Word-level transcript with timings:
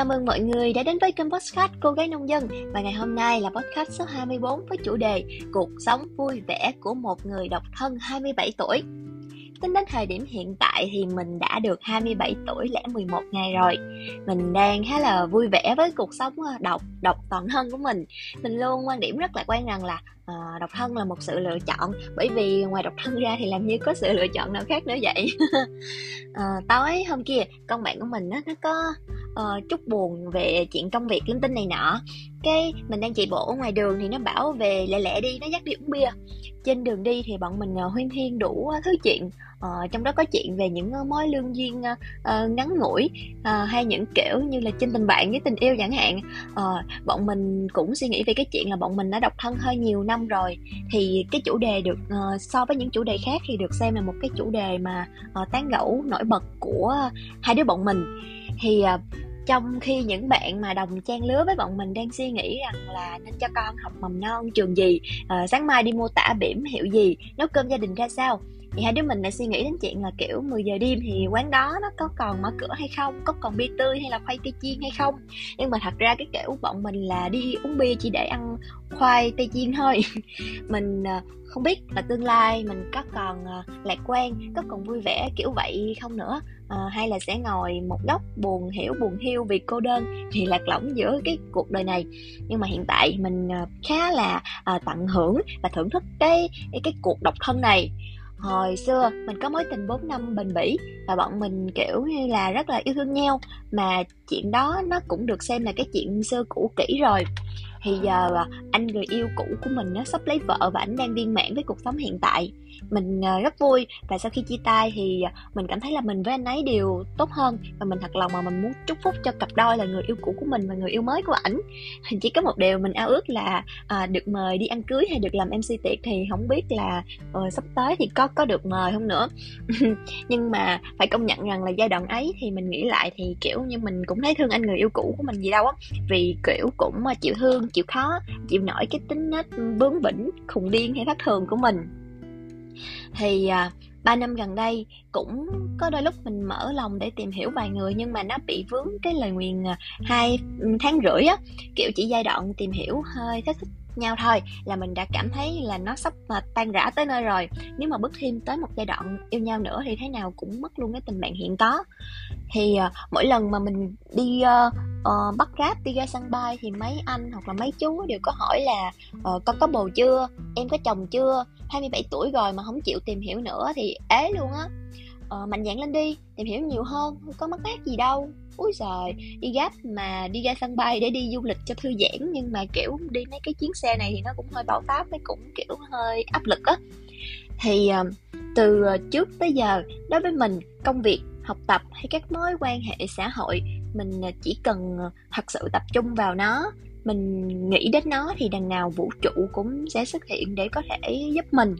Chào 0.00 0.04
mừng 0.04 0.24
mọi 0.24 0.40
người 0.40 0.72
đã 0.72 0.82
đến 0.82 0.98
với 1.00 1.12
kênh 1.12 1.30
podcast 1.30 1.72
Cô 1.80 1.92
Gái 1.92 2.08
Nông 2.08 2.28
Dân. 2.28 2.48
Và 2.74 2.80
ngày 2.80 2.92
hôm 2.92 3.14
nay 3.14 3.40
là 3.40 3.50
podcast 3.50 3.90
số 3.90 4.04
24 4.04 4.66
với 4.68 4.78
chủ 4.84 4.96
đề 4.96 5.24
Cuộc 5.52 5.68
sống 5.86 6.06
vui 6.16 6.42
vẻ 6.48 6.72
của 6.80 6.94
một 6.94 7.26
người 7.26 7.48
độc 7.48 7.62
thân 7.76 7.98
27 8.00 8.52
tuổi. 8.58 8.82
Tính 9.60 9.72
đến 9.74 9.84
thời 9.88 10.06
điểm 10.06 10.24
hiện 10.28 10.56
tại 10.60 10.88
thì 10.92 11.06
mình 11.06 11.38
đã 11.38 11.58
được 11.58 11.78
27 11.82 12.34
tuổi 12.46 12.68
lẻ 12.68 12.82
11 12.92 13.22
ngày 13.30 13.54
rồi. 13.54 13.76
Mình 14.26 14.52
đang 14.52 14.82
khá 14.88 15.00
là 15.00 15.26
vui 15.26 15.48
vẻ 15.52 15.74
với 15.76 15.92
cuộc 15.92 16.14
sống 16.14 16.32
ờ, 16.36 16.52
độc 16.60 16.82
độc 17.02 17.16
toàn 17.30 17.48
thân 17.48 17.70
của 17.70 17.78
mình. 17.78 18.04
Mình 18.42 18.58
luôn 18.58 18.88
quan 18.88 19.00
điểm 19.00 19.16
rất 19.16 19.36
là 19.36 19.44
quan 19.46 19.66
rằng 19.66 19.84
là 19.84 20.02
à, 20.26 20.34
độc 20.60 20.70
thân 20.74 20.96
là 20.96 21.04
một 21.04 21.22
sự 21.22 21.38
lựa 21.38 21.58
chọn. 21.66 21.92
Bởi 22.16 22.28
vì 22.34 22.64
ngoài 22.64 22.82
độc 22.82 22.92
thân 23.04 23.20
ra 23.20 23.36
thì 23.38 23.46
làm 23.46 23.66
như 23.66 23.78
có 23.84 23.94
sự 23.94 24.12
lựa 24.12 24.26
chọn 24.34 24.52
nào 24.52 24.62
khác 24.68 24.86
nữa 24.86 24.96
vậy? 25.02 25.26
À, 26.34 26.44
Tối 26.68 27.04
hôm 27.04 27.24
kia 27.24 27.42
con 27.66 27.82
bạn 27.82 28.00
của 28.00 28.06
mình 28.06 28.28
nó 28.28 28.40
nó 28.46 28.54
có 28.62 28.74
uh, 29.32 29.68
chút 29.68 29.80
buồn 29.88 30.30
về 30.30 30.66
chuyện 30.72 30.90
công 30.90 31.06
việc 31.06 31.22
linh 31.26 31.40
tinh 31.40 31.54
này 31.54 31.66
nọ. 31.66 32.00
Cái 32.42 32.72
mình 32.88 33.00
đang 33.00 33.14
chạy 33.14 33.26
bộ 33.30 33.46
ở 33.46 33.54
ngoài 33.54 33.72
đường 33.72 33.98
thì 34.00 34.08
nó 34.08 34.18
bảo 34.18 34.52
về 34.52 34.86
lẹ 34.88 35.00
lẹ 35.00 35.20
đi 35.20 35.38
nó 35.40 35.46
dắt 35.46 35.64
đi 35.64 35.72
uống 35.72 35.90
bia. 35.90 36.10
Trên 36.64 36.84
đường 36.84 37.02
đi 37.02 37.22
thì 37.26 37.36
bọn 37.40 37.58
mình 37.58 37.74
uh, 37.86 37.92
huyên 37.92 38.08
thiên 38.08 38.38
đủ 38.38 38.70
uh, 38.78 38.84
thứ 38.84 38.90
chuyện. 39.02 39.30
Uh, 39.66 39.92
trong 39.92 40.04
đó 40.04 40.12
có 40.12 40.24
chuyện 40.32 40.56
về 40.56 40.68
những 40.68 40.92
uh, 41.00 41.06
mối 41.06 41.28
lương 41.28 41.56
duyên 41.56 41.80
uh, 41.80 41.98
uh, 42.20 42.50
ngắn 42.50 42.68
ngủi 42.78 43.10
uh, 43.40 43.68
hay 43.68 43.84
những 43.84 44.04
kiểu 44.14 44.40
như 44.40 44.60
là 44.60 44.70
trên 44.80 44.92
tình 44.92 45.06
bạn 45.06 45.30
với 45.30 45.40
tình 45.44 45.54
yêu 45.56 45.74
chẳng 45.78 45.92
hạn. 45.92 46.20
Uh, 46.52 47.06
bọn 47.06 47.26
mình 47.26 47.66
cũng 47.72 47.94
suy 47.94 48.08
nghĩ 48.08 48.22
về 48.26 48.34
cái 48.34 48.46
chuyện 48.52 48.70
là 48.70 48.76
bọn 48.76 48.96
mình 48.96 49.10
đã 49.10 49.20
độc 49.20 49.32
thân 49.38 49.54
hơi 49.58 49.76
nhiều 49.76 50.02
năm 50.02 50.28
rồi. 50.28 50.56
Thì 50.92 51.26
cái 51.30 51.40
chủ 51.44 51.58
đề 51.58 51.80
được 51.80 51.98
uh, 52.06 52.40
so 52.40 52.64
với 52.64 52.76
những 52.76 52.90
chủ 52.90 53.04
đề 53.04 53.18
khác 53.24 53.42
thì 53.48 53.56
được 53.56 53.74
xem 53.74 53.94
là 53.94 54.00
một 54.00 54.14
cái 54.20 54.30
chủ 54.36 54.50
đề 54.50 54.78
mà 54.78 55.08
uh, 55.42 55.48
tán 55.52 55.68
gẫu 55.68 56.04
nổi 56.06 56.24
bật 56.24 56.42
của 56.60 56.94
hai 57.42 57.54
đứa 57.54 57.64
bọn 57.64 57.84
mình 57.84 58.04
thì 58.60 58.82
uh, 58.94 59.00
trong 59.46 59.80
khi 59.80 60.02
những 60.02 60.28
bạn 60.28 60.60
mà 60.60 60.74
đồng 60.74 61.00
trang 61.00 61.24
lứa 61.24 61.42
với 61.46 61.56
bọn 61.56 61.76
mình 61.76 61.94
đang 61.94 62.12
suy 62.12 62.30
nghĩ 62.30 62.58
rằng 62.64 62.94
là 62.94 63.18
nên 63.24 63.34
cho 63.40 63.46
con 63.54 63.76
học 63.76 63.92
mầm 64.00 64.20
non 64.20 64.50
trường 64.54 64.76
gì 64.76 65.00
uh, 65.24 65.50
sáng 65.50 65.66
mai 65.66 65.82
đi 65.82 65.92
mua 65.92 66.08
tả 66.08 66.34
bỉm 66.40 66.64
hiệu 66.64 66.84
gì 66.84 67.16
nấu 67.36 67.48
cơm 67.48 67.68
gia 67.68 67.76
đình 67.76 67.94
ra 67.94 68.08
sao 68.08 68.40
thì 68.76 68.82
hai 68.82 68.92
đứa 68.92 69.02
mình 69.02 69.22
lại 69.22 69.32
suy 69.32 69.46
nghĩ 69.46 69.64
đến 69.64 69.76
chuyện 69.80 70.02
là 70.02 70.10
kiểu 70.18 70.40
10 70.40 70.64
giờ 70.64 70.78
đêm 70.78 70.98
thì 71.02 71.26
quán 71.30 71.50
đó 71.50 71.78
nó 71.82 71.90
có 71.96 72.08
còn 72.18 72.42
mở 72.42 72.50
cửa 72.58 72.74
hay 72.78 72.88
không 72.96 73.20
có 73.24 73.32
còn 73.40 73.56
bia 73.56 73.66
tươi 73.78 74.00
hay 74.00 74.10
là 74.10 74.18
khoai 74.18 74.38
tây 74.44 74.52
chiên 74.62 74.80
hay 74.80 74.90
không. 74.98 75.14
Nhưng 75.58 75.70
mà 75.70 75.78
thật 75.82 75.94
ra 75.98 76.14
cái 76.18 76.26
kiểu 76.32 76.58
bọn 76.60 76.82
mình 76.82 76.94
là 76.94 77.28
đi 77.28 77.54
uống 77.64 77.78
bia 77.78 77.94
chỉ 77.94 78.10
để 78.10 78.24
ăn 78.24 78.56
khoai 78.90 79.32
tây 79.36 79.48
chiên 79.54 79.72
thôi. 79.72 80.00
Mình 80.68 81.04
ờ, 81.04 81.20
không 81.46 81.62
biết 81.62 81.78
là 81.90 82.02
tương 82.02 82.24
lai 82.24 82.64
mình 82.64 82.90
có 82.92 83.02
còn 83.14 83.44
lạc 83.84 83.98
quan 84.06 84.52
có 84.56 84.62
còn 84.68 84.84
vui 84.84 85.00
vẻ 85.00 85.30
kiểu 85.36 85.52
vậy 85.52 85.96
không 86.00 86.16
nữa 86.16 86.40
à, 86.70 86.78
hay 86.92 87.08
là 87.08 87.18
sẽ 87.18 87.38
ngồi 87.38 87.80
một 87.88 87.98
góc 88.08 88.22
buồn 88.36 88.70
hiểu 88.70 88.94
buồn 89.00 89.18
hiu 89.18 89.44
vì 89.44 89.58
cô 89.58 89.80
đơn 89.80 90.04
thì 90.32 90.46
lạc 90.46 90.68
lõng 90.68 90.96
giữa 90.96 91.20
cái 91.24 91.38
cuộc 91.52 91.70
đời 91.70 91.84
này. 91.84 92.04
Nhưng 92.48 92.60
mà 92.60 92.66
hiện 92.66 92.84
tại 92.88 93.16
mình 93.20 93.48
ờ, 93.48 93.66
khá 93.88 94.12
là 94.12 94.42
à, 94.64 94.78
tận 94.86 95.06
hưởng 95.06 95.36
và 95.62 95.68
thưởng 95.72 95.90
thức 95.90 96.02
cái 96.18 96.48
cái, 96.84 96.94
cuộc 97.02 97.22
độc 97.22 97.34
thân 97.40 97.60
này. 97.60 97.90
Hồi 98.38 98.76
xưa 98.76 99.10
mình 99.26 99.38
có 99.42 99.48
mối 99.48 99.64
tình 99.70 99.86
4 99.86 100.08
năm 100.08 100.34
bền 100.36 100.54
bỉ 100.54 100.76
và 101.08 101.16
bọn 101.16 101.40
mình 101.40 101.70
kiểu 101.74 102.02
như 102.02 102.26
là 102.26 102.52
rất 102.52 102.68
là 102.68 102.80
yêu 102.84 102.94
thương 102.94 103.12
nhau 103.12 103.40
mà 103.72 104.02
chuyện 104.30 104.50
đó 104.50 104.82
nó 104.86 105.00
cũng 105.08 105.26
được 105.26 105.42
xem 105.42 105.62
là 105.62 105.72
cái 105.76 105.86
chuyện 105.92 106.22
xưa 106.22 106.44
cũ 106.48 106.70
kỹ 106.76 106.98
rồi 107.00 107.24
thì 107.82 107.90
giờ 108.02 108.30
à, 108.34 108.46
anh 108.70 108.86
người 108.86 109.04
yêu 109.08 109.28
cũ 109.36 109.44
của 109.62 109.70
mình 109.70 109.92
nó 109.92 110.04
sắp 110.04 110.20
lấy 110.24 110.38
vợ 110.38 110.70
và 110.74 110.80
anh 110.80 110.96
đang 110.96 111.14
viên 111.14 111.34
mãn 111.34 111.54
với 111.54 111.64
cuộc 111.64 111.80
sống 111.84 111.96
hiện 111.96 112.18
tại. 112.22 112.52
Mình 112.90 113.24
à, 113.24 113.40
rất 113.40 113.58
vui 113.58 113.86
và 114.08 114.18
sau 114.18 114.30
khi 114.30 114.42
chia 114.42 114.56
tay 114.64 114.92
thì 114.94 115.22
à, 115.22 115.32
mình 115.54 115.66
cảm 115.66 115.80
thấy 115.80 115.92
là 115.92 116.00
mình 116.00 116.22
với 116.22 116.34
anh 116.34 116.44
ấy 116.44 116.62
đều 116.62 117.04
tốt 117.18 117.30
hơn 117.30 117.58
và 117.78 117.86
mình 117.86 117.98
thật 118.02 118.16
lòng 118.16 118.32
mà 118.32 118.42
mình 118.42 118.62
muốn 118.62 118.72
chúc 118.86 118.98
phúc 119.04 119.14
cho 119.24 119.32
cặp 119.32 119.48
đôi 119.54 119.76
là 119.76 119.84
người 119.84 120.02
yêu 120.06 120.16
cũ 120.20 120.34
của 120.40 120.46
mình 120.46 120.68
và 120.68 120.74
người 120.74 120.90
yêu 120.90 121.02
mới 121.02 121.22
của 121.22 121.36
ảnh. 121.42 121.60
Chỉ 122.20 122.30
có 122.30 122.42
một 122.42 122.58
điều 122.58 122.78
mình 122.78 122.92
ao 122.92 123.08
ước 123.08 123.30
là 123.30 123.64
à, 123.86 124.06
được 124.06 124.28
mời 124.28 124.58
đi 124.58 124.66
ăn 124.66 124.82
cưới 124.82 125.04
hay 125.10 125.18
được 125.18 125.34
làm 125.34 125.48
mc 125.48 125.82
tiệc 125.82 125.98
thì 126.02 126.24
không 126.30 126.48
biết 126.48 126.62
là 126.68 127.02
uh, 127.38 127.52
sắp 127.52 127.64
tới 127.74 127.96
thì 127.98 128.08
có 128.14 128.26
có 128.26 128.44
được 128.44 128.66
mời 128.66 128.92
không 128.92 129.08
nữa. 129.08 129.28
Nhưng 130.28 130.50
mà 130.50 130.80
phải 130.98 131.06
công 131.06 131.26
nhận 131.26 131.40
rằng 131.40 131.64
là 131.64 131.70
giai 131.70 131.88
đoạn 131.88 132.06
ấy 132.06 132.32
thì 132.40 132.50
mình 132.50 132.70
nghĩ 132.70 132.84
lại 132.84 133.10
thì 133.16 133.36
kiểu 133.40 133.64
như 133.64 133.78
mình 133.78 134.02
cũng 134.06 134.20
thấy 134.22 134.34
thương 134.34 134.50
anh 134.50 134.62
người 134.62 134.76
yêu 134.76 134.88
cũ 134.92 135.14
của 135.18 135.22
mình 135.22 135.36
gì 135.36 135.50
đâu 135.50 135.66
á. 135.66 135.72
Vì 136.10 136.36
kiểu 136.44 136.70
cũng 136.76 136.94
chịu 137.20 137.34
thương 137.36 137.49
chịu 137.72 137.84
khó 137.88 138.18
chịu 138.48 138.62
nổi 138.62 138.86
cái 138.90 139.00
tính 139.08 139.30
nết 139.30 139.46
bướng 139.78 140.02
bỉnh 140.02 140.30
khùng 140.48 140.70
điên 140.70 140.94
hay 140.94 141.04
thất 141.04 141.18
thường 141.24 141.46
của 141.46 141.56
mình. 141.56 141.76
Thì 143.14 143.46
à, 143.48 143.70
ba 144.04 144.16
năm 144.16 144.34
gần 144.34 144.54
đây 144.54 144.86
cũng 145.12 145.46
có 145.78 145.90
đôi 145.90 146.02
lúc 146.02 146.14
mình 146.24 146.42
mở 146.42 146.72
lòng 146.72 146.98
để 146.98 147.10
tìm 147.16 147.30
hiểu 147.30 147.50
vài 147.50 147.68
người 147.68 147.94
nhưng 147.94 148.12
mà 148.12 148.22
nó 148.22 148.36
bị 148.46 148.64
vướng 148.70 148.88
cái 149.02 149.14
lời 149.14 149.30
nguyền 149.30 149.66
à, 149.66 149.78
hai 150.04 150.38
tháng 150.80 150.98
rưỡi 151.04 151.22
á 151.24 151.36
kiểu 151.76 151.90
chỉ 151.96 152.06
giai 152.06 152.24
đoạn 152.24 152.52
tìm 152.56 152.70
hiểu 152.70 153.02
hơi 153.16 153.42
thích 153.46 153.56
thích 153.60 153.68
nhau 153.96 154.16
thôi 154.18 154.42
là 154.64 154.76
mình 154.76 154.94
đã 154.94 155.06
cảm 155.12 155.30
thấy 155.30 155.60
là 155.62 155.78
nó 155.78 155.96
sắp 155.96 156.12
mà 156.28 156.40
tan 156.54 156.72
rã 156.72 156.90
tới 156.96 157.06
nơi 157.06 157.22
rồi. 157.22 157.48
Nếu 157.78 157.88
mà 157.88 157.98
bước 157.98 158.12
thêm 158.18 158.40
tới 158.40 158.56
một 158.56 158.68
giai 158.76 158.86
đoạn 158.86 159.18
yêu 159.30 159.40
nhau 159.40 159.58
nữa 159.58 159.82
thì 159.84 159.96
thế 160.00 160.08
nào 160.08 160.32
cũng 160.36 160.60
mất 160.60 160.78
luôn 160.78 160.92
cái 160.92 161.00
tình 161.00 161.20
bạn 161.20 161.34
hiện 161.34 161.56
có. 161.56 161.84
Thì 162.52 162.78
uh, 162.86 162.92
mỗi 163.10 163.24
lần 163.24 163.50
mà 163.50 163.58
mình 163.58 163.94
đi 164.16 164.42
uh, 164.68 164.74
uh, 165.00 165.36
bắt 165.36 165.48
grab 165.56 165.76
đi 165.84 165.92
ra 165.92 166.06
sân 166.06 166.30
bay 166.30 166.58
thì 166.60 166.70
mấy 166.70 167.02
anh 167.06 167.32
hoặc 167.32 167.48
là 167.48 167.54
mấy 167.54 167.72
chú 167.78 168.06
đều 168.06 168.18
có 168.22 168.32
hỏi 168.38 168.60
là 168.60 168.92
uh, 169.18 169.44
con 169.44 169.56
có 169.60 169.66
bồ 169.66 169.88
chưa? 169.94 170.28
Em 170.56 170.68
có 170.68 170.78
chồng 170.84 171.06
chưa? 171.06 171.44
27 171.70 172.04
tuổi 172.10 172.30
rồi 172.30 172.52
mà 172.52 172.62
không 172.62 172.80
chịu 172.80 172.98
tìm 173.04 173.20
hiểu 173.20 173.40
nữa 173.40 173.72
thì 173.76 173.96
ế 174.08 174.30
luôn 174.38 174.52
á. 174.52 174.68
Uh, 175.42 175.48
mạnh 175.48 175.64
dạn 175.64 175.78
lên 175.78 175.92
đi 175.92 176.16
tìm 176.36 176.46
hiểu 176.46 176.60
nhiều 176.60 176.82
hơn 176.82 177.16
có 177.38 177.46
mất 177.46 177.60
mát 177.64 177.84
gì 177.84 177.96
đâu. 177.96 178.28
Úi 178.56 178.72
giời 178.74 179.12
đi 179.40 179.52
gấp 179.52 179.72
mà 179.84 180.28
đi 180.28 180.42
ra 180.42 180.54
sân 180.60 180.76
bay 180.76 181.00
để 181.00 181.10
đi 181.10 181.30
du 181.34 181.42
lịch 181.42 181.58
cho 181.64 181.74
thư 181.74 181.90
giãn 182.00 182.32
nhưng 182.32 182.52
mà 182.52 182.64
kiểu 182.72 182.98
đi 183.10 183.24
mấy 183.30 183.40
cái 183.42 183.54
chuyến 183.54 183.70
xe 183.74 183.96
này 183.96 184.12
thì 184.14 184.22
nó 184.24 184.30
cũng 184.36 184.46
hơi 184.52 184.64
bão 184.64 184.82
táp 184.86 185.10
với 185.10 185.20
cũng 185.24 185.40
kiểu 185.56 185.76
hơi 185.90 186.22
áp 186.22 186.42
lực 186.44 186.60
á. 186.64 186.76
Thì 187.60 187.90
uh, 188.00 188.06
từ 188.56 188.84
trước 189.10 189.28
tới 189.38 189.52
giờ 189.52 189.82
đối 190.10 190.20
với 190.20 190.32
mình 190.32 190.60
công 190.84 191.02
việc 191.02 191.20
học 191.44 191.58
tập 191.66 191.82
hay 191.92 192.06
các 192.10 192.32
mối 192.32 192.50
quan 192.60 192.80
hệ 192.80 193.06
xã 193.16 193.28
hội 193.28 193.62
mình 193.94 194.24
à, 194.24 194.30
chỉ 194.42 194.58
cần 194.62 194.98
à, 194.98 195.10
thật 195.32 195.50
sự 195.50 195.68
tập 195.72 195.82
trung 195.92 196.14
vào 196.14 196.34
nó, 196.34 196.72
mình 197.04 197.48
nghĩ 197.70 197.90
đến 197.92 198.02
nó 198.06 198.34
thì 198.36 198.48
đằng 198.48 198.68
nào 198.68 198.90
vũ 198.90 199.10
trụ 199.22 199.30
cũng 199.52 199.88
sẽ 199.88 200.04
xuất 200.04 200.26
hiện 200.26 200.54
để 200.54 200.68
có 200.68 200.82
thể 200.88 201.30
giúp 201.34 201.44
mình. 201.52 201.76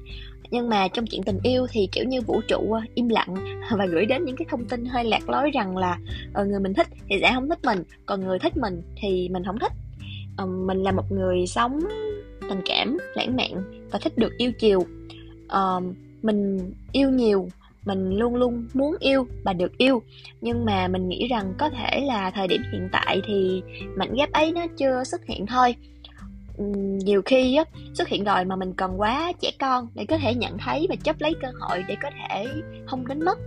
Nhưng 0.51 0.69
mà 0.69 0.89
trong 0.89 1.07
chuyện 1.07 1.23
tình 1.23 1.39
yêu 1.43 1.67
thì, 1.71 1.89
kiểu 1.93 2.05
như, 2.05 2.21
vũ 2.21 2.41
trụ 2.49 2.73
à, 2.73 2.83
im 2.95 3.09
lặng 3.09 3.35
và 3.79 3.87
gửi 3.87 4.07
đến 4.07 4.25
những 4.25 4.37
cái 4.37 4.47
thông 4.51 4.65
tin 4.65 4.85
hơi 4.85 5.05
lạc 5.05 5.31
lối 5.31 5.51
rằng 5.51 5.77
là 5.77 5.99
ờ, 6.33 6.45
người 6.45 6.61
mình 6.61 6.75
thích 6.75 6.87
thì 7.09 7.19
sẽ 7.21 7.33
không 7.35 7.49
thích 7.49 7.65
mình, 7.65 7.83
còn 8.07 8.21
người 8.21 8.39
thích 8.39 8.57
mình 8.57 8.83
thì 9.03 9.29
mình 9.29 9.45
không 9.47 9.59
thích. 9.59 9.73
Ờ, 10.37 10.47
mình 10.47 10.83
là 10.83 10.93
một 10.93 11.13
người 11.13 11.47
sống 11.47 11.81
tình 12.49 12.61
cảm, 12.67 12.99
lãng 13.15 13.37
mạn 13.37 13.85
và 13.91 13.99
thích 13.99 14.19
được 14.19 14.33
yêu 14.39 14.53
chiều. 14.53 14.87
Ờ, 15.49 15.81
mình 16.23 16.73
yêu 16.93 17.11
nhiều 17.11 17.49
mình 17.85 18.19
luôn 18.19 18.35
luôn 18.35 18.69
muốn 18.75 18.97
yêu 19.01 19.27
và 19.45 19.53
được 19.53 19.79
yêu. 19.79 20.03
Nhưng 20.41 20.65
mà 20.65 20.89
mình 20.89 21.09
nghĩ 21.09 21.29
rằng 21.29 21.55
có 21.59 21.71
thể 21.71 22.01
là 22.01 22.31
thời 22.31 22.49
điểm 22.49 22.63
hiện 22.73 22.89
tại 22.93 23.21
thì 23.27 23.63
mảnh 23.97 24.15
ghép 24.15 24.33
ấy 24.33 24.53
nó 24.53 24.67
chưa 24.77 25.05
xuất 25.05 25.27
hiện 25.27 25.47
thôi. 25.47 25.75
Nhiều 27.05 27.23
khi 27.25 27.57
á, 27.57 27.65
xuất 27.95 28.09
hiện 28.09 28.25
rồi 28.25 28.45
mà 28.45 28.57
mình 28.57 28.73
còn 28.73 29.01
quá 29.01 29.33
trẻ 29.41 29.51
con 29.61 29.89
để 29.95 30.07
có 30.09 30.19
thể 30.19 30.35
nhận 30.35 30.59
thấy 30.59 30.87
và 30.89 30.97
chấp 31.05 31.17
lấy 31.21 31.35
cơ 31.43 31.49
hội 31.61 31.85
để 31.89 31.97
có 32.03 32.11
thể 32.11 32.47
không 32.87 33.07
đánh 33.07 33.25
mất. 33.25 33.39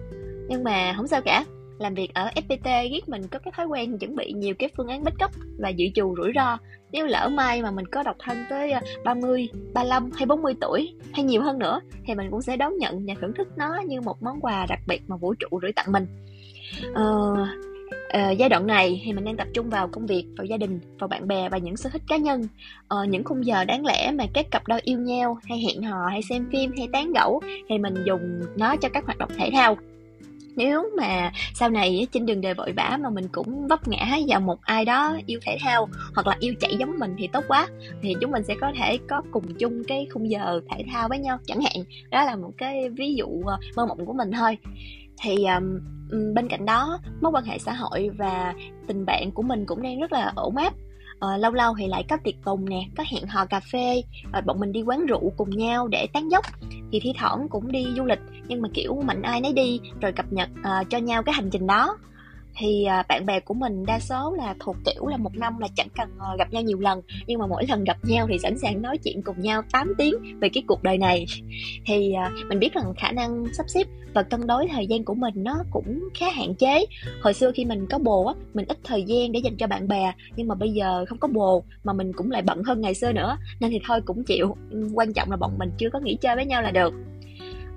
Nhưng 0.49 0.63
mà 0.63 0.93
không 0.97 1.07
sao 1.07 1.21
cả 1.21 1.45
làm 1.83 1.93
việc 1.93 2.13
ở 2.13 2.29
FPT 2.35 2.89
ghét 2.91 3.09
mình 3.09 3.21
có 3.31 3.39
cái 3.39 3.51
thói 3.55 3.65
quen 3.65 3.97
chuẩn 3.97 4.15
bị 4.15 4.33
nhiều 4.33 4.53
cái 4.59 4.69
phương 4.77 4.87
án 4.87 5.03
backup 5.03 5.31
và 5.59 5.69
dự 5.69 5.85
trù 5.95 6.15
rủi 6.17 6.31
ro. 6.35 6.57
Nếu 6.91 7.05
lỡ 7.05 7.29
may 7.33 7.61
mà 7.61 7.71
mình 7.71 7.87
có 7.87 8.03
độc 8.03 8.15
thân 8.19 8.37
tới 8.49 8.71
ờ, 8.71 8.81
30, 9.03 9.49
35 9.73 10.09
hay 10.11 10.25
40 10.25 10.53
tuổi 10.61 10.93
hay 11.13 11.23
nhiều 11.23 11.41
hơn 11.41 11.59
nữa 11.59 11.79
thì 12.05 12.15
mình 12.15 12.27
cũng 12.31 12.41
sẽ 12.41 12.57
đón 12.57 12.77
nhận 12.77 13.05
và 13.05 13.13
thưởng 13.21 13.33
thức 13.37 13.47
nó 13.57 13.81
như 13.87 14.01
một 14.01 14.23
món 14.23 14.41
quà 14.41 14.65
đặc 14.69 14.79
biệt 14.87 15.01
mà 15.07 15.15
vũ 15.15 15.33
trụ 15.33 15.47
gửi 15.61 15.71
tặng 15.71 15.91
mình. 15.91 16.07
Ờ, 16.93 17.33
uh, 18.13 18.37
giai 18.37 18.49
đoạn 18.49 18.67
này 18.67 19.01
thì 19.05 19.13
mình 19.13 19.25
đang 19.25 19.37
tập 19.37 19.47
trung 19.53 19.69
vào 19.69 19.87
công 19.87 20.05
việc 20.05 20.25
vào 20.37 20.45
gia 20.45 20.57
đình 20.57 20.79
vào 20.99 21.07
bạn 21.07 21.27
bè 21.27 21.49
và 21.49 21.57
những 21.57 21.77
sở 21.77 21.89
thích 21.89 22.01
cá 22.07 22.17
nhân. 22.17 22.41
Uh, 22.41 23.09
những 23.09 23.23
khung 23.23 23.45
giờ 23.45 23.65
đáng 23.65 23.85
lẽ 23.85 24.11
mà 24.11 24.25
các 24.33 24.45
cặp 24.51 24.67
đôi 24.67 24.79
yêu 24.83 24.99
nhau 24.99 25.37
hay 25.43 25.59
hẹn 25.59 25.83
hò 25.83 26.07
hay 26.09 26.21
xem 26.29 26.49
phim 26.51 26.71
hay 26.77 26.87
tán 26.93 27.13
gẫu 27.13 27.41
thì 27.69 27.77
mình 27.77 27.95
dùng 28.05 28.41
nó 28.57 28.75
cho 28.75 28.89
các 28.89 29.05
hoạt 29.05 29.17
động 29.17 29.29
thể 29.37 29.49
thao 29.53 29.77
nếu 30.55 30.89
mà 30.97 31.31
sau 31.53 31.69
này 31.69 32.07
trên 32.11 32.25
đường 32.25 32.41
đời 32.41 32.53
vội 32.53 32.71
vã 32.71 32.97
mà 33.01 33.09
mình 33.09 33.27
cũng 33.31 33.67
vấp 33.67 33.87
ngã 33.87 34.17
vào 34.27 34.39
một 34.39 34.61
ai 34.61 34.85
đó 34.85 35.17
yêu 35.25 35.39
thể 35.45 35.57
thao 35.61 35.89
hoặc 36.15 36.27
là 36.27 36.37
yêu 36.39 36.53
chạy 36.59 36.75
giống 36.79 36.99
mình 36.99 37.15
thì 37.17 37.27
tốt 37.27 37.43
quá 37.47 37.67
thì 38.01 38.15
chúng 38.21 38.31
mình 38.31 38.43
sẽ 38.43 38.55
có 38.61 38.71
thể 38.77 38.97
có 39.09 39.21
cùng 39.31 39.53
chung 39.59 39.83
cái 39.87 40.07
khung 40.13 40.29
giờ 40.29 40.61
thể 40.69 40.85
thao 40.91 41.09
với 41.09 41.19
nhau. 41.19 41.37
Chẳng 41.45 41.61
hạn 41.61 41.83
đó 42.09 42.25
là 42.25 42.35
một 42.35 42.51
cái 42.57 42.89
ví 42.89 43.15
dụ 43.15 43.41
ờ, 43.45 43.57
mơ 43.75 43.85
mộng 43.85 44.05
của 44.05 44.13
mình 44.13 44.31
thôi. 44.31 44.57
Thì 45.21 45.45
um, 45.45 45.79
bên 46.33 46.47
cạnh 46.47 46.65
đó 46.65 46.99
mối 47.21 47.31
quan 47.31 47.43
hệ 47.43 47.57
xã 47.57 47.73
hội 47.73 48.09
và 48.17 48.53
tình 48.87 49.05
bạn 49.05 49.31
của 49.31 49.43
mình 49.43 49.65
cũng 49.65 49.81
đang 49.81 49.99
rất 49.99 50.11
là 50.11 50.31
ổn 50.35 50.55
áp 50.55 50.73
uh, 51.23 51.39
lâu 51.39 51.51
lâu 51.51 51.73
thì 51.79 51.87
lại 51.87 52.05
có 52.09 52.17
tiệc 52.23 52.35
tùng 52.45 52.69
nè 52.69 52.81
có 52.97 53.03
hẹn 53.11 53.27
hò 53.27 53.45
cà 53.45 53.59
phê 53.59 54.03
rồi 54.33 54.41
bọn 54.41 54.59
mình 54.59 54.71
đi 54.71 54.81
quán 54.81 55.05
rượu 55.05 55.33
cùng 55.37 55.49
nhau 55.49 55.87
để 55.87 56.07
tán 56.13 56.29
dốc 56.29 56.45
thì 56.91 56.99
thi 56.99 57.13
thoảng 57.19 57.47
cũng 57.49 57.71
đi 57.71 57.85
du 57.97 58.05
lịch 58.05 58.19
nhưng 58.47 58.61
mà 58.61 58.69
kiểu 58.73 59.01
mạnh 59.05 59.21
ai 59.21 59.41
nấy 59.41 59.53
đi 59.53 59.79
rồi 60.01 60.11
cập 60.11 60.25
nhật 60.33 60.49
uh, 60.59 60.89
cho 60.89 60.97
nhau 60.97 61.23
cái 61.23 61.33
hành 61.35 61.49
trình 61.49 61.67
đó 61.67 61.97
thì 62.55 62.83
à, 62.83 63.03
bạn 63.09 63.25
bè 63.25 63.39
của 63.39 63.53
mình 63.53 63.85
đa 63.85 63.99
số 63.99 64.35
là 64.37 64.55
thuộc 64.59 64.75
kiểu 64.85 65.07
là 65.07 65.17
một 65.17 65.35
năm 65.35 65.59
là 65.59 65.67
chẳng 65.75 65.87
cần 65.95 66.09
ờ, 66.19 66.35
gặp 66.37 66.53
nhau 66.53 66.61
nhiều 66.61 66.79
lần 66.79 67.01
nhưng 67.27 67.39
mà 67.39 67.47
mỗi 67.47 67.65
lần 67.69 67.83
gặp 67.83 67.97
nhau 68.03 68.27
thì 68.29 68.39
sẵn 68.39 68.57
sàng 68.57 68.81
nói 68.81 68.97
chuyện 68.97 69.21
cùng 69.21 69.41
nhau 69.41 69.61
8 69.71 69.93
tiếng 69.97 70.39
về 70.39 70.49
cái 70.49 70.63
cuộc 70.67 70.83
đời 70.83 70.97
này. 70.97 71.25
Thì 71.85 72.13
à, 72.13 72.31
mình 72.49 72.59
biết 72.59 72.73
rằng 72.73 72.93
khả 72.97 73.11
năng 73.11 73.45
sắp 73.53 73.65
xếp 73.69 73.87
và 74.13 74.23
cân 74.23 74.47
đối 74.47 74.67
thời 74.67 74.87
gian 74.87 75.05
của 75.05 75.13
mình 75.13 75.33
nó 75.37 75.63
cũng 75.71 76.09
khá 76.13 76.31
hạn 76.31 76.55
chế. 76.55 76.85
Hồi 77.21 77.33
xưa 77.33 77.51
khi 77.51 77.65
mình 77.65 77.87
có 77.89 77.97
bồ 77.97 78.25
á 78.25 78.33
mình 78.53 78.65
ít 78.67 78.77
thời 78.83 79.03
gian 79.03 79.31
để 79.31 79.39
dành 79.39 79.57
cho 79.57 79.67
bạn 79.67 79.87
bè 79.87 80.13
nhưng 80.35 80.47
mà 80.47 80.55
bây 80.55 80.69
giờ 80.69 81.05
không 81.09 81.17
có 81.17 81.27
bồ 81.27 81.63
mà 81.83 81.93
mình 81.93 82.13
cũng 82.13 82.31
lại 82.31 82.41
bận 82.41 82.63
hơn 82.63 82.81
ngày 82.81 82.93
xưa 82.93 83.11
nữa 83.11 83.37
nên 83.59 83.71
thì 83.71 83.79
thôi 83.87 84.01
cũng 84.05 84.23
chịu. 84.23 84.55
Quan 84.93 85.13
trọng 85.13 85.31
là 85.31 85.37
bọn 85.37 85.57
mình 85.57 85.71
chưa 85.77 85.89
có 85.89 85.99
nghỉ 85.99 86.15
chơi 86.15 86.35
với 86.35 86.45
nhau 86.45 86.61
là 86.61 86.71
được. 86.71 86.93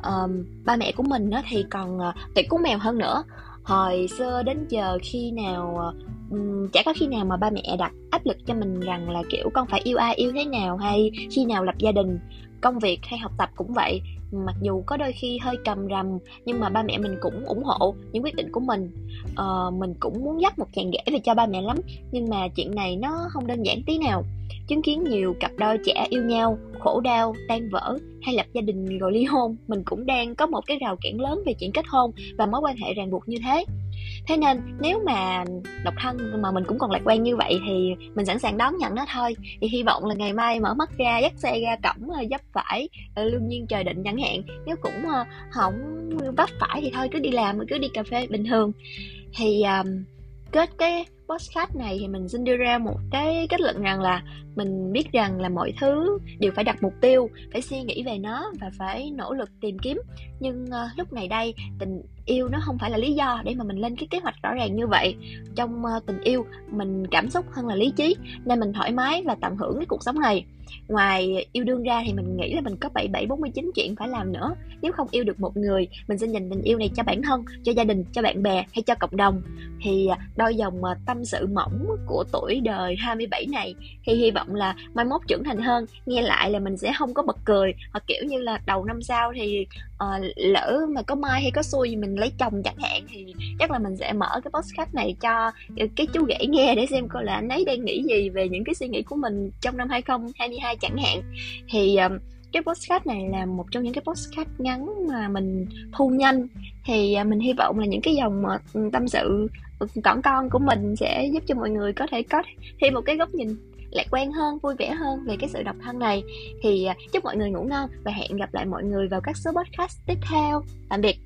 Um, 0.02 0.44
ba 0.64 0.76
mẹ 0.76 0.92
của 0.92 1.02
mình 1.02 1.30
á 1.30 1.42
thì 1.48 1.64
còn 1.70 1.98
uh, 1.98 2.14
tuyệt 2.34 2.48
cú 2.48 2.58
mèo 2.58 2.78
hơn 2.78 2.98
nữa 2.98 3.24
hồi 3.66 4.08
xưa 4.18 4.42
đến 4.42 4.66
giờ 4.68 4.98
khi 5.02 5.30
nào 5.30 5.92
um, 6.30 6.68
chả 6.72 6.82
có 6.86 6.92
khi 6.96 7.06
nào 7.06 7.24
mà 7.24 7.36
ba 7.36 7.50
mẹ 7.50 7.76
đặt 7.78 7.92
áp 8.10 8.26
lực 8.26 8.36
cho 8.46 8.54
mình 8.54 8.80
rằng 8.80 9.10
là 9.10 9.22
kiểu 9.30 9.50
con 9.54 9.66
phải 9.66 9.80
yêu 9.84 9.96
ai 9.96 10.14
yêu 10.14 10.32
thế 10.34 10.44
nào? 10.44 10.76
hay 10.76 11.10
khi 11.30 11.44
nào 11.44 11.64
lập 11.64 11.74
gia 11.78 11.92
đình? 11.92 12.18
Công 12.60 12.78
việc 12.78 13.00
hay 13.02 13.18
học 13.18 13.32
tập 13.38 13.50
cũng 13.56 13.72
vậy. 13.72 14.00
Mặc 14.32 14.54
dù 14.62 14.82
có 14.86 14.96
đôi 14.96 15.12
khi 15.12 15.38
hơi 15.38 15.56
cầm 15.64 15.88
rầm 15.90 16.18
nhưng 16.44 16.60
mà 16.60 16.68
ba 16.68 16.82
mẹ 16.82 16.98
mình 16.98 17.16
cũng 17.20 17.44
ủng 17.44 17.62
hộ 17.64 17.94
những 18.12 18.24
quyết 18.24 18.34
định 18.34 18.52
của 18.52 18.60
mình. 18.60 18.90
Uh, 19.30 19.74
mình 19.74 19.94
cũng 20.00 20.24
muốn 20.24 20.40
dắt 20.40 20.58
một 20.58 20.66
chàng 20.72 20.90
rể 20.92 21.12
về 21.12 21.18
cho 21.24 21.34
ba 21.34 21.46
mẹ 21.46 21.62
lắm 21.62 21.76
nhưng 22.12 22.30
mà 22.30 22.48
chuyện 22.48 22.74
này 22.74 22.96
nó 22.96 23.28
không 23.30 23.46
đơn 23.46 23.62
giản 23.62 23.82
tí 23.86 23.98
nào 23.98 24.24
chứng 24.66 24.82
kiến 24.82 25.04
nhiều 25.04 25.34
cặp 25.40 25.50
đôi 25.58 25.78
trẻ 25.86 26.06
yêu 26.10 26.22
nhau 26.24 26.58
khổ 26.86 27.00
đau 27.00 27.34
tan 27.48 27.68
vỡ 27.68 27.98
hay 28.22 28.34
lập 28.34 28.46
gia 28.52 28.60
đình 28.60 28.98
rồi 28.98 29.12
ly 29.12 29.24
hôn 29.24 29.56
mình 29.68 29.82
cũng 29.84 30.06
đang 30.06 30.34
có 30.34 30.46
một 30.46 30.60
cái 30.66 30.78
rào 30.80 30.96
cản 31.00 31.20
lớn 31.20 31.42
về 31.46 31.52
chuyện 31.60 31.72
kết 31.72 31.84
hôn 31.88 32.10
và 32.38 32.46
mối 32.46 32.60
quan 32.60 32.76
hệ 32.76 32.94
ràng 32.94 33.10
buộc 33.10 33.28
như 33.28 33.36
thế. 33.44 33.64
Thế 34.26 34.36
nên 34.36 34.60
nếu 34.80 35.02
mà 35.06 35.44
độc 35.84 35.94
thân 35.98 36.42
mà 36.42 36.50
mình 36.50 36.64
cũng 36.64 36.78
còn 36.78 36.90
lạc 36.90 37.00
quan 37.04 37.22
như 37.22 37.36
vậy 37.36 37.60
thì 37.66 37.94
mình 38.14 38.26
sẵn 38.26 38.38
sàng 38.38 38.58
đón 38.58 38.76
nhận 38.78 38.94
nó 38.94 39.04
thôi. 39.12 39.36
Thì 39.60 39.68
hy 39.68 39.82
vọng 39.82 40.04
là 40.04 40.14
ngày 40.14 40.32
mai 40.32 40.60
mở 40.60 40.74
mắt 40.74 40.90
ra 40.98 41.18
dắt 41.18 41.32
xe 41.36 41.60
ra 41.60 41.76
cổng 41.82 42.10
ờ, 42.10 42.24
dấp 42.30 42.40
phải 42.52 42.88
ờ, 43.14 43.24
lương 43.24 43.48
nhiên 43.48 43.66
trời 43.66 43.84
định 43.84 44.02
chẳng 44.04 44.18
hạn. 44.18 44.42
Nếu 44.66 44.76
cũng 44.82 45.08
ờ, 45.08 45.24
không 45.50 45.74
vấp 46.36 46.48
phải 46.60 46.80
thì 46.80 46.90
thôi 46.94 47.08
cứ 47.12 47.18
đi 47.18 47.30
làm 47.30 47.58
cứ 47.68 47.78
đi 47.78 47.88
cà 47.88 48.02
phê 48.02 48.26
bình 48.26 48.44
thường. 48.44 48.72
Thì 49.36 49.62
um, 49.62 50.04
kết 50.52 50.70
cái 50.78 51.04
podcast 51.28 51.76
này 51.76 51.96
thì 52.00 52.08
mình 52.08 52.28
xin 52.28 52.44
đưa 52.44 52.56
ra 52.56 52.78
một 52.78 52.96
cái 53.10 53.46
kết 53.50 53.60
luận 53.60 53.82
rằng 53.82 54.00
là 54.00 54.22
mình 54.56 54.92
biết 54.92 55.12
rằng 55.12 55.40
là 55.40 55.48
mọi 55.48 55.72
thứ 55.80 56.18
đều 56.38 56.52
phải 56.54 56.64
đặt 56.64 56.82
mục 56.82 56.92
tiêu 57.00 57.30
phải 57.52 57.62
suy 57.62 57.82
nghĩ 57.82 58.02
về 58.02 58.18
nó 58.18 58.52
và 58.60 58.70
phải 58.78 59.10
nỗ 59.10 59.32
lực 59.32 59.50
tìm 59.60 59.78
kiếm. 59.78 60.00
Nhưng 60.40 60.64
uh, 60.64 60.98
lúc 60.98 61.12
này 61.12 61.28
đây 61.28 61.54
tình 61.78 62.02
yêu 62.26 62.48
nó 62.48 62.58
không 62.62 62.78
phải 62.78 62.90
là 62.90 62.96
lý 62.96 63.12
do 63.12 63.42
để 63.44 63.54
mà 63.54 63.64
mình 63.64 63.76
lên 63.76 63.96
cái 63.96 64.06
kế 64.10 64.18
hoạch 64.18 64.34
rõ 64.42 64.54
ràng 64.54 64.76
như 64.76 64.86
vậy. 64.86 65.16
Trong 65.56 65.82
uh, 65.96 66.06
tình 66.06 66.20
yêu 66.20 66.46
mình 66.70 67.06
cảm 67.10 67.30
xúc 67.30 67.44
hơn 67.52 67.66
là 67.66 67.74
lý 67.74 67.92
trí 67.96 68.16
nên 68.44 68.60
mình 68.60 68.72
thoải 68.72 68.92
mái 68.92 69.22
và 69.26 69.36
tận 69.40 69.56
hưởng 69.56 69.76
cái 69.76 69.86
cuộc 69.86 70.02
sống 70.02 70.20
này. 70.20 70.44
Ngoài 70.88 71.46
yêu 71.52 71.64
đương 71.64 71.82
ra 71.82 72.02
thì 72.06 72.12
mình 72.12 72.36
nghĩ 72.36 72.54
là 72.54 72.60
mình 72.60 72.76
có 72.76 72.88
bảy 72.94 73.08
bảy 73.08 73.26
bốn 73.26 73.40
mươi 73.40 73.50
chín 73.54 73.70
chuyện 73.74 73.96
phải 73.96 74.08
làm 74.08 74.32
nữa. 74.32 74.54
Nếu 74.82 74.92
không 74.92 75.08
yêu 75.10 75.24
được 75.24 75.40
một 75.40 75.56
người 75.56 75.88
mình 76.08 76.18
xin 76.18 76.32
dành 76.32 76.50
tình 76.50 76.62
yêu 76.62 76.78
này 76.78 76.90
cho 76.96 77.02
bản 77.02 77.22
thân 77.22 77.44
cho 77.62 77.72
gia 77.72 77.84
đình 77.84 78.04
cho 78.12 78.22
bạn 78.22 78.42
bè 78.42 78.64
hay 78.72 78.82
cho 78.82 78.94
cộng 78.94 79.16
đồng. 79.16 79.42
Thì 79.82 80.06
à, 80.06 80.18
đôi 80.36 80.54
dòng 80.54 80.84
ờ, 80.84 80.94
tâm 81.06 81.15
tâm 81.16 81.24
sự 81.24 81.46
mỏng 81.46 81.86
của 82.06 82.24
tuổi 82.32 82.60
đời 82.64 82.96
27 82.98 83.46
này 83.46 83.74
thì 84.04 84.14
hy 84.14 84.30
vọng 84.30 84.54
là 84.54 84.74
mai 84.94 85.04
mốt 85.04 85.20
trưởng 85.26 85.44
thành 85.44 85.58
hơn. 85.58 85.86
Nghe 86.06 86.22
lại 86.22 86.50
là 86.50 86.58
mình 86.58 86.76
sẽ 86.76 86.92
không 86.98 87.14
có 87.14 87.22
bật 87.22 87.36
cười 87.44 87.72
hoặc 87.92 88.04
kiểu 88.06 88.24
như 88.24 88.38
là 88.38 88.60
đầu 88.66 88.84
năm 88.84 89.02
sau 89.02 89.32
thì 89.36 89.66
uh, 89.94 90.24
lỡ 90.36 90.80
mà 90.88 91.02
có 91.02 91.14
mai 91.14 91.42
hay 91.42 91.50
có 91.50 91.62
xui 91.62 91.96
mình 91.96 92.14
lấy 92.14 92.32
chồng 92.38 92.62
chẳng 92.62 92.78
hạn 92.78 93.06
thì 93.08 93.34
chắc 93.58 93.70
là 93.70 93.78
mình 93.78 93.96
sẽ 93.96 94.12
mở 94.12 94.40
cái 94.44 94.50
podcast 94.54 94.94
này 94.94 95.16
cho 95.20 95.50
cái 95.96 96.06
chú 96.12 96.24
ghẻ 96.24 96.38
nghe 96.48 96.74
để 96.74 96.86
xem 96.86 97.08
coi 97.08 97.24
là 97.24 97.34
anh 97.34 97.48
ấy 97.48 97.64
đang 97.64 97.84
nghĩ 97.84 98.02
gì 98.02 98.28
về 98.28 98.48
những 98.48 98.64
cái 98.64 98.74
suy 98.74 98.88
nghĩ 98.88 99.02
của 99.02 99.16
mình 99.16 99.50
trong 99.60 99.76
năm 99.76 99.88
2022 99.88 100.76
chẳng 100.76 100.96
hạn. 100.96 101.20
Thì 101.68 101.96
um, 101.96 102.18
cái 102.52 102.62
podcast 102.62 103.06
này 103.06 103.28
là 103.30 103.46
một 103.46 103.66
trong 103.70 103.82
những 103.82 103.92
cái 103.92 104.02
podcast 104.06 104.48
ngắn 104.58 105.06
mà 105.08 105.28
mình 105.28 105.66
thu 105.92 106.08
nhanh. 106.08 106.46
Thì 106.84 107.14
ờ, 107.14 107.24
mình 107.24 107.40
hy 107.40 107.52
vọng 107.52 107.78
là 107.78 107.86
những 107.86 108.00
cái 108.00 108.14
dòng 108.14 108.46
ờ, 108.46 108.58
tâm 108.92 109.08
sự 109.08 109.48
cỏn 110.04 110.22
con 110.22 110.50
của 110.50 110.58
mình 110.58 110.96
sẽ 110.96 111.28
giúp 111.32 111.42
cho 111.46 111.54
mọi 111.54 111.70
người 111.70 111.92
có 111.92 112.06
thể 112.10 112.22
có 112.22 112.42
thêm 112.80 112.94
một 112.94 113.00
cái 113.00 113.16
góc 113.16 113.34
nhìn 113.34 113.56
lạc 113.90 114.06
quan 114.10 114.32
hơn, 114.32 114.58
vui 114.62 114.74
vẻ 114.78 114.90
hơn 114.90 115.24
về 115.26 115.36
cái 115.40 115.48
sự 115.48 115.62
độc 115.62 115.76
thân 115.82 115.98
này. 115.98 116.22
Thì 116.62 116.84
à, 116.84 116.94
chúc 117.12 117.24
mọi 117.24 117.36
người 117.36 117.50
ngủ 117.50 117.62
ngon 117.62 117.90
và 118.04 118.12
hẹn 118.12 118.36
gặp 118.36 118.54
lại 118.54 118.66
mọi 118.66 118.84
người 118.84 119.08
vào 119.08 119.20
các 119.20 119.36
số 119.36 119.50
podcast 119.50 119.98
tiếp 120.06 120.18
theo. 120.30 120.62
Tạm 120.88 121.00
biệt. 121.00 121.25